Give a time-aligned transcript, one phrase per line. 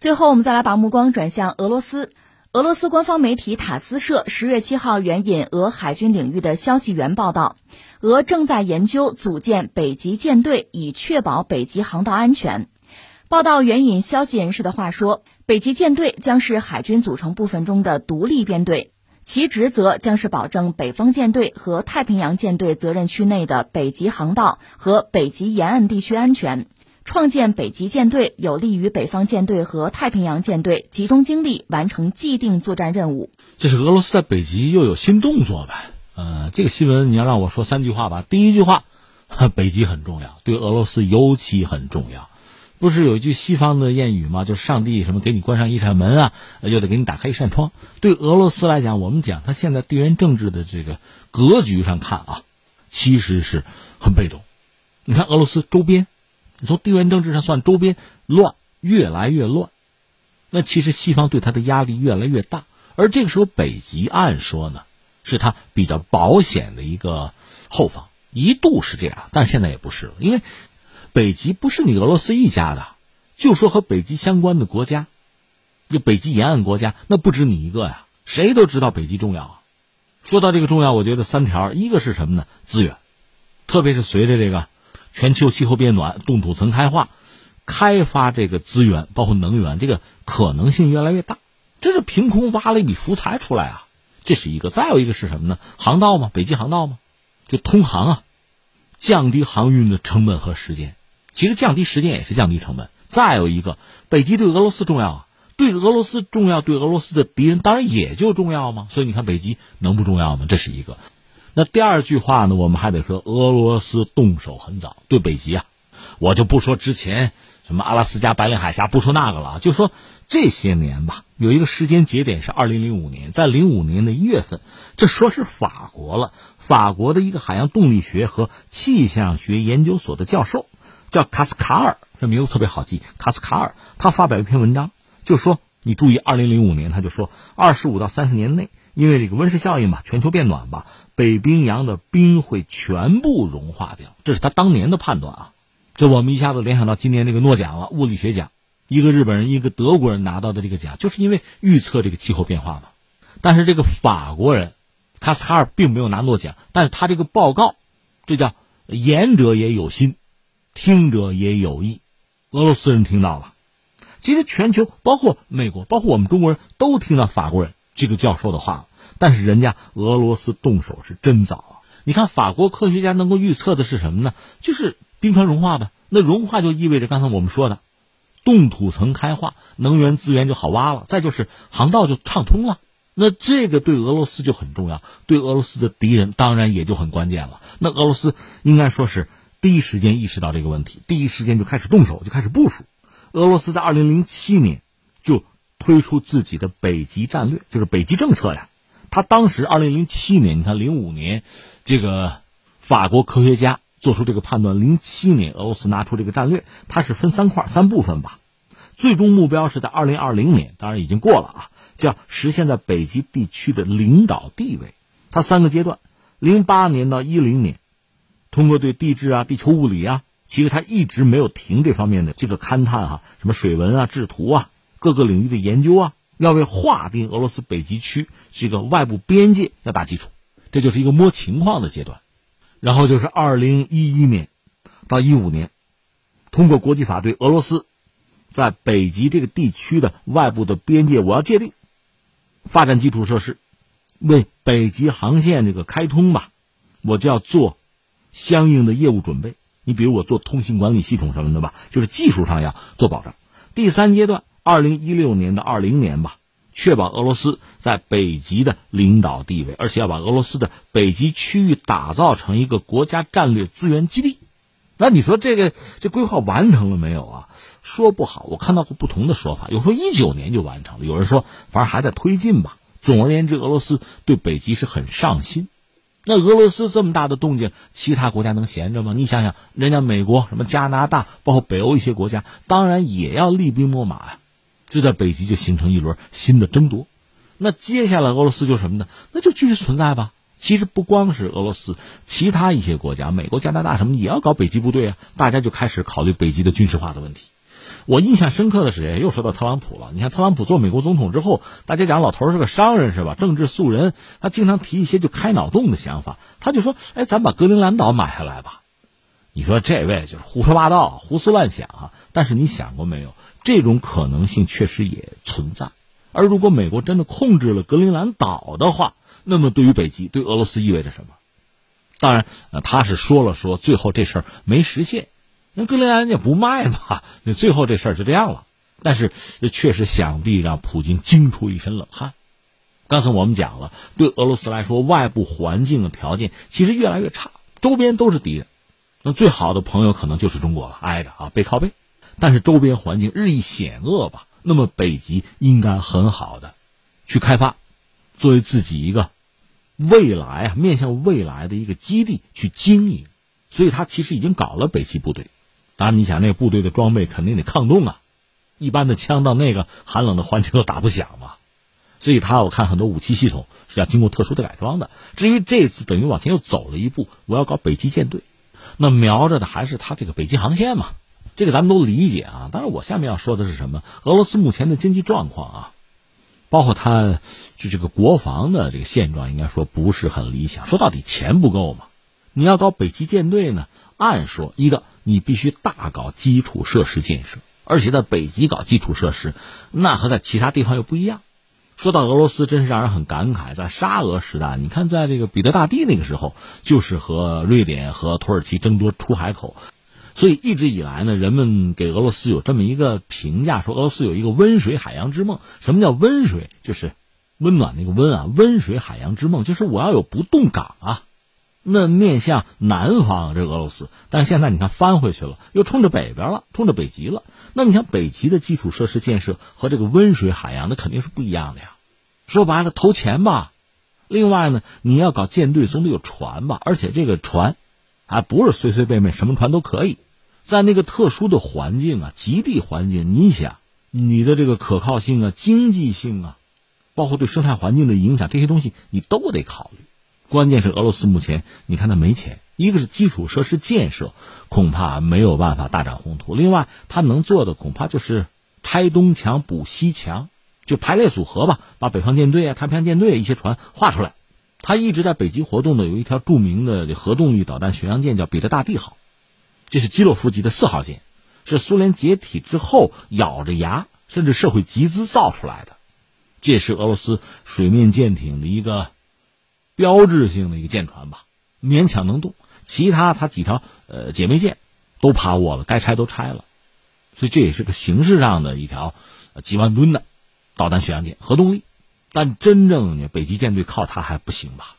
[0.00, 2.12] 最后，我们再来把目光转向俄罗斯。
[2.52, 7.56] 俄罗斯官方媒体塔斯社十月七号援引俄海军领域的消息源报道，
[8.00, 12.68] 俄正在研究组建北极舰队，以确保北极航道安全。
[13.28, 26.68] 报道援引消息人士的话说，北极舰队将是海军组成部分中的独立编队，其职责将是保证北方舰队和太平洋舰队责任区内的北极航道和北极沿岸地区安全。
[27.08, 33.30] 创建北极舰队有利于北方舰队和太平洋舰队集中精力完成既定作战任务。
[33.56, 35.72] 这是俄罗斯在北极又有新动作呗？
[36.16, 38.22] 呃，这个新闻你要让我说三句话吧。
[38.28, 38.84] 第一句话，
[39.56, 42.28] 北极很重要，对俄罗斯尤其很重要。
[42.78, 44.44] 不是有一句西方的谚语吗？
[44.44, 47.72] 就是上帝什么给你关上一扇门啊，又得给你打开一扇窗。
[48.02, 50.98] 对俄罗斯来讲，我们讲他现在地缘政治的这个
[51.30, 52.42] 格局上看啊，
[52.90, 53.64] 其实是
[53.98, 54.42] 很被动。
[55.06, 56.06] 你看俄罗斯周边，
[56.58, 59.70] 你从地缘政治上算，周边乱，越来越乱。
[60.50, 62.64] 那其实西方对他的压力越来越大。
[62.96, 64.82] 而这个时候，北极按说呢，
[65.24, 67.32] 是他比较保险的一个
[67.68, 70.40] 后方，一度是这样，但现在也不是了，因为。
[71.10, 72.86] 北极不是你俄罗斯一家的，
[73.36, 75.06] 就说和北极相关的国家，
[75.88, 78.04] 就北极沿岸国家，那不止你一个呀。
[78.24, 79.60] 谁都知道北极重要啊。
[80.22, 82.46] 说到这个重要，我觉得三条，一个是什么呢？
[82.62, 82.98] 资源，
[83.66, 84.68] 特别是随着这个
[85.18, 87.08] 全球气候变暖、冻土层开化，
[87.66, 91.38] 开发这个资源，包括能源，这个可能性越来越大。
[91.80, 93.86] 这是凭空挖了一笔福财出来啊，
[94.22, 94.70] 这是一个。
[94.70, 95.58] 再有一个是什么呢？
[95.76, 96.98] 航道嘛，北极航道嘛，
[97.48, 98.22] 就通航啊，
[98.96, 100.94] 降低航运的成本和时间。
[101.32, 102.88] 其实降低时间也是降低成本。
[103.08, 103.76] 再有一个，
[104.08, 108.86] 北极对俄罗斯重要啊，对俄罗斯重要，对俄罗斯的敌人当然也就重要嘛。
[108.88, 110.46] 所以你看，北极能不重要吗？
[110.48, 110.96] 这是一个。
[111.58, 115.64] 那第二句话呢，我们还得说，俄罗斯动手很早，对北极啊，
[116.20, 117.32] 我就不说之前
[117.66, 119.90] 什么阿拉斯加、白令海峡，不说那个了，就说
[120.28, 124.60] 这些年吧，有一个时间节点是二零零五年，在零五年的一月份，
[124.96, 130.66] 这说是法国了，法国的一个海洋动力学和气象学研究所的教授。
[131.10, 133.02] 叫卡斯卡尔，这名字特别好记。
[133.18, 134.92] 卡斯卡尔他发表一篇文章，
[135.24, 144.08] 就说你注意，二零零五年他就说，二十五到三十年内，因为这个温室效应吧，全球变暖吧，北冰洋的冰会全部融化掉。
[144.24, 145.52] 这是他当年的判断啊。
[145.94, 148.50] 这我们一下子联想到今年这个诺奖了，物理学奖，
[148.88, 152.82] 一个日本人，一个德国人拿到的这个奖，就是因为预测这个气候变化嘛。
[153.40, 154.72] 但是这个法国人
[155.20, 157.76] 卡斯卡尔并没有拿诺奖，但是他这个报告，
[158.26, 158.56] 这叫
[158.86, 160.16] 言者也有心。
[160.74, 162.00] 听者也有意，
[162.50, 163.54] 俄罗斯人听到了，
[164.18, 168.87] 其实全球包括美国，包括我们中国人都听到法国人这个教授的话了。
[169.18, 171.74] 但是人家俄罗斯动手是真早啊！
[172.04, 174.34] 你看法国科学家能够预测的是什么呢？
[174.60, 175.90] 就是冰川融化呗。
[176.08, 177.80] 那融化就意味着刚才我们说的，
[178.44, 182.78] 冻土层开化，能源资源就好挖了，再就是航道就畅通了。
[183.14, 187.60] 那这个对俄罗斯就很重要，对俄罗斯的敌人当然也就很关键了。
[187.78, 189.28] 那俄罗斯应该说是。
[189.60, 192.84] 第一时间意识到这个问题，第一时间就开始动手，就开始部署。
[193.32, 194.82] 俄罗斯在二零零七年
[195.24, 195.42] 就
[195.80, 198.68] 推出自己的北极战略，就是北极政策呀。
[199.10, 201.42] 他当时二零零七年，你看零五年，
[201.84, 202.38] 这个
[202.80, 208.38] 法国科学家做出这个判断，零七年俄罗斯拿出这个战略，它是分三块、三部分吧。
[208.96, 214.94] 最终目标是在二零二零年，当然已经过了啊，叫实现在北极地区的领导地位。
[215.30, 215.98] 它三个阶段，
[216.38, 217.78] 零八年到一零年。
[218.50, 230.28] 通过对地质啊、地球物理啊，其实他一直没有停这方面的这个勘探哈，什么水文啊、制图啊，各个领域的研究啊，要为划定俄罗斯北极区这个外部边界要打基础，
[230.72, 232.20] 这就是一个摸情况的阶段。
[232.80, 234.48] 然后就是二零一一年
[235.06, 235.70] 到一五年，
[236.50, 237.86] 通过国际法对俄罗斯
[238.50, 241.72] 在北极这个地区的外部的边界我要界定，
[242.64, 243.58] 发展基础设施，
[244.18, 246.50] 为北极航线这个开通吧，
[247.02, 247.76] 我就要做。
[248.30, 253.34] 相应的业务准备，你比如我做通信管理系统什么的吧，就是技术上要做保障。
[253.74, 256.36] 第三阶段，二零一六年到二零年吧，
[256.74, 264.36] 确保俄罗斯在北极的领导地位，而且要把俄罗斯的北极区域打造成一个国家战略资源基地。
[264.98, 267.48] 那你说这个这规划完成了没有啊？
[267.82, 272.76] 说不好，我看到过不同的说法，有说一九年就完成了，有人说反正还在推进吧。
[273.00, 275.68] 总而言之，俄罗斯对北极是很上心。
[276.26, 279.14] 那俄罗斯这么大的动静，其他国家能闲着吗？
[279.16, 284.38] 你想想，人家美国、什么加拿大，包括北欧一些国家，当然也要厉兵秣马呀。
[284.90, 287.06] 就在北极就形成一轮新的争夺。
[287.56, 289.06] 那接下来俄罗斯就什么呢？
[289.32, 290.32] 那就继续存在吧。
[290.58, 291.96] 其实不光是俄罗斯，
[292.26, 295.16] 其他一些国家，美国、加拿大什么也要搞北极部队啊。
[295.36, 297.48] 大家就开始考虑北极的军事化的问题。
[298.06, 300.10] 我印象深刻的是，又说到特朗普了。
[300.14, 303.34] 你看特朗普做美国总统之后，大家讲老头是个商人是吧？
[303.34, 306.38] 政治素人，他经常提一些就开脑洞的想法。
[306.58, 308.82] 他就说：“哎，咱把格陵兰岛买下来吧。”
[309.52, 312.12] 你说这位就是胡说八道、胡思乱想啊！
[312.38, 315.90] 但是你想过没有，这种可能性确实也存在。
[316.30, 321.34] 而如果美国真的控制了格陵兰岛的话，那么对于北极、对俄罗斯意味着什么？
[322.20, 325.26] 当然，呃，他是说了说，最后这事儿没实现。
[325.74, 328.66] 那格陵兰也不卖嘛， 那最后这事儿就这样了。
[329.02, 329.32] 但是，
[329.72, 332.34] 确实想必让普京惊出一身冷汗。
[333.08, 337.50] 刚才我们讲了，对俄罗斯来说，外部环境的条件其实越来越差，
[337.80, 338.68] 周边都是敌人。
[339.22, 341.90] 那最好的朋友可能就是中国了，挨着啊，背靠背。
[342.40, 344.46] 但是周边环境日益险恶吧？
[344.62, 346.74] 那么北极应该很好的
[347.26, 347.76] 去开发，
[348.38, 349.30] 作为自己一个
[349.96, 353.26] 未来啊，面向未来的一个基地去经营。
[353.70, 355.46] 所以他其实已经搞了北极部队。
[355.96, 358.20] 当然，你想那个部队的装备肯定得抗冻啊，
[358.78, 361.54] 一般的枪到那个寒冷的环境都打不响嘛。
[362.20, 365.10] 所以他我看很多武器系统是要经过特殊的改装的。
[365.36, 368.40] 至于这次等于往前又走了一步，我要搞北极舰队，
[368.96, 371.10] 那瞄着的还是他这个北极航线嘛。
[371.58, 372.70] 这个咱们都理解啊。
[372.72, 374.02] 当然，我下面要说的是什么？
[374.22, 375.92] 俄罗斯目前的经济状况啊，
[376.70, 377.40] 包括他
[377.76, 380.86] 就这个国防的这个现状，应该说不是很理想。
[380.86, 382.06] 说到底，钱不够嘛。
[382.54, 385.02] 你要搞北极舰队呢，按说一个。
[385.24, 389.52] 你必须大搞基础设施建设，而且在北极搞基础设施，
[389.90, 391.42] 那和在其他地方又不一样。
[391.98, 393.74] 说到俄罗斯，真是让人很感慨。
[393.74, 399.76] 在沙俄时代，你看，在这个彼得大帝那个时候，就是和瑞典和土耳其争夺出海口，
[400.38, 405.58] 所以一直以来呢，人们给俄罗斯有这么一个评价，说俄罗斯有一个温水海洋之梦。
[405.80, 406.70] 什么叫温水？
[406.84, 407.12] 就是
[407.58, 411.22] 温暖那个温啊，温水海洋之梦，就是我要有不动港啊。
[411.82, 417.42] 那面向南方，这俄罗斯，但是现在你看翻回去了，又冲着北边了，冲着北极了。
[417.72, 421.96] 那你想北极的基础设施建设和这个温水海洋，那肯定是不一样的呀。
[422.46, 423.72] 说白了，投钱吧。
[424.28, 426.80] 另外呢，你要搞舰队，总得有船吧。
[426.84, 427.76] 而且这个船，
[428.26, 430.18] 还不是随随便便什么船都可以。
[430.68, 433.78] 在那个特殊的环境啊，极地环境，你想，
[434.10, 436.58] 你的这个可靠性啊、经济性啊，
[437.14, 440.04] 包括对生态环境的影响，这些东西你都得考虑。
[440.50, 444.34] 关键是俄罗斯目前，你看他没钱，一个是基础设施建设
[444.68, 448.44] 恐怕没有办法大展宏图，另外他能做的恐怕就是
[448.82, 450.50] 拆东墙补西墙，
[450.84, 454.34] 就排列组合吧，把北方舰队啊、太平洋舰队一些船画出来。
[454.82, 459.16] 他一直在北极活动的有一条著名的核动力导弹巡洋舰叫彼得大帝号，
[459.88, 461.20] 这是基洛夫级的四号舰，
[461.64, 465.96] 是苏联解体之后咬着牙甚至社会集资造出来的，
[466.60, 469.10] 这是俄罗斯水面舰艇的一个。
[469.98, 471.42] 标志性的一个舰船吧，
[471.82, 472.54] 勉强能动。
[472.84, 474.76] 其他它几条呃姐妹舰
[475.18, 476.64] 都趴窝了，该拆都拆了。
[477.34, 479.12] 所以这也是个形式上的一条
[479.60, 480.22] 几万吨的
[480.76, 481.82] 导弹巡洋舰，核动力。
[482.30, 484.94] 但真正北极舰队靠它还不行吧？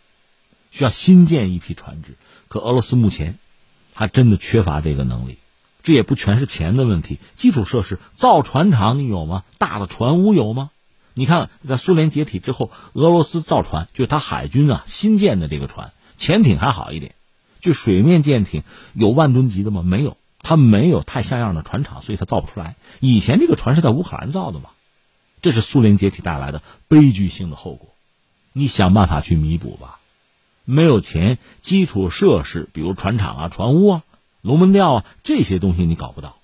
[0.72, 2.18] 需要新建一批船只。
[2.50, 3.40] 可俄罗斯目前
[4.00, 5.40] 还真的缺乏这个能力。
[5.84, 9.44] 这也不全是钱的问题，基础设施造船厂你有吗？
[9.58, 10.70] 大的船坞有吗？
[11.14, 17.14] 你看，在苏联解体之后，俄罗斯造船，就他海军啊新建的这个船，潜艇还好一点，
[17.60, 18.64] 就水面舰艇
[18.94, 19.82] 有万吨级的吗？
[19.82, 22.78] 没有，它没有太像样的船厂，所以它造不出来。
[23.02, 24.70] 以前这个船是在乌克兰造的嘛，
[25.42, 27.90] 这是苏联解体带来的悲剧性的后果。
[28.54, 29.99] 你想办法去弥补吧，
[30.70, 34.04] 没有钱，基础设施，比如船厂啊、船坞啊、
[34.42, 36.38] 龙门吊啊这些东西你搞不到，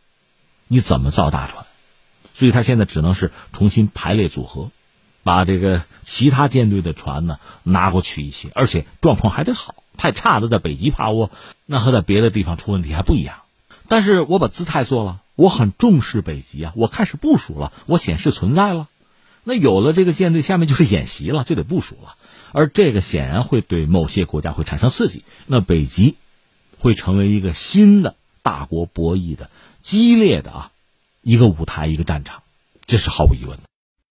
[0.67, 1.65] 你怎么造大船？
[2.33, 4.71] 所以，他现在只能是重新排列组合，
[5.23, 9.75] 把这个其他舰队的船呢拿过去一些，而且状况还得好。
[9.95, 11.31] 太差的在北极趴窝，
[11.65, 13.43] 那和在别的地方出问题还不一样。
[13.87, 18.89] 但是我把姿态做了，我很重视北极啊，我开始部署了，我显示存在了。
[19.45, 22.17] 那有了这个舰队，下面就是演习了，就得部署了。
[22.51, 26.15] 而这个显然会对某些国家会产生刺激，那北极
[26.79, 29.49] 会成为一个新的大国博弈的
[29.81, 30.71] 激烈的啊。
[31.21, 32.43] 一个舞台，一个战场，
[32.85, 33.63] 这是毫无疑问的。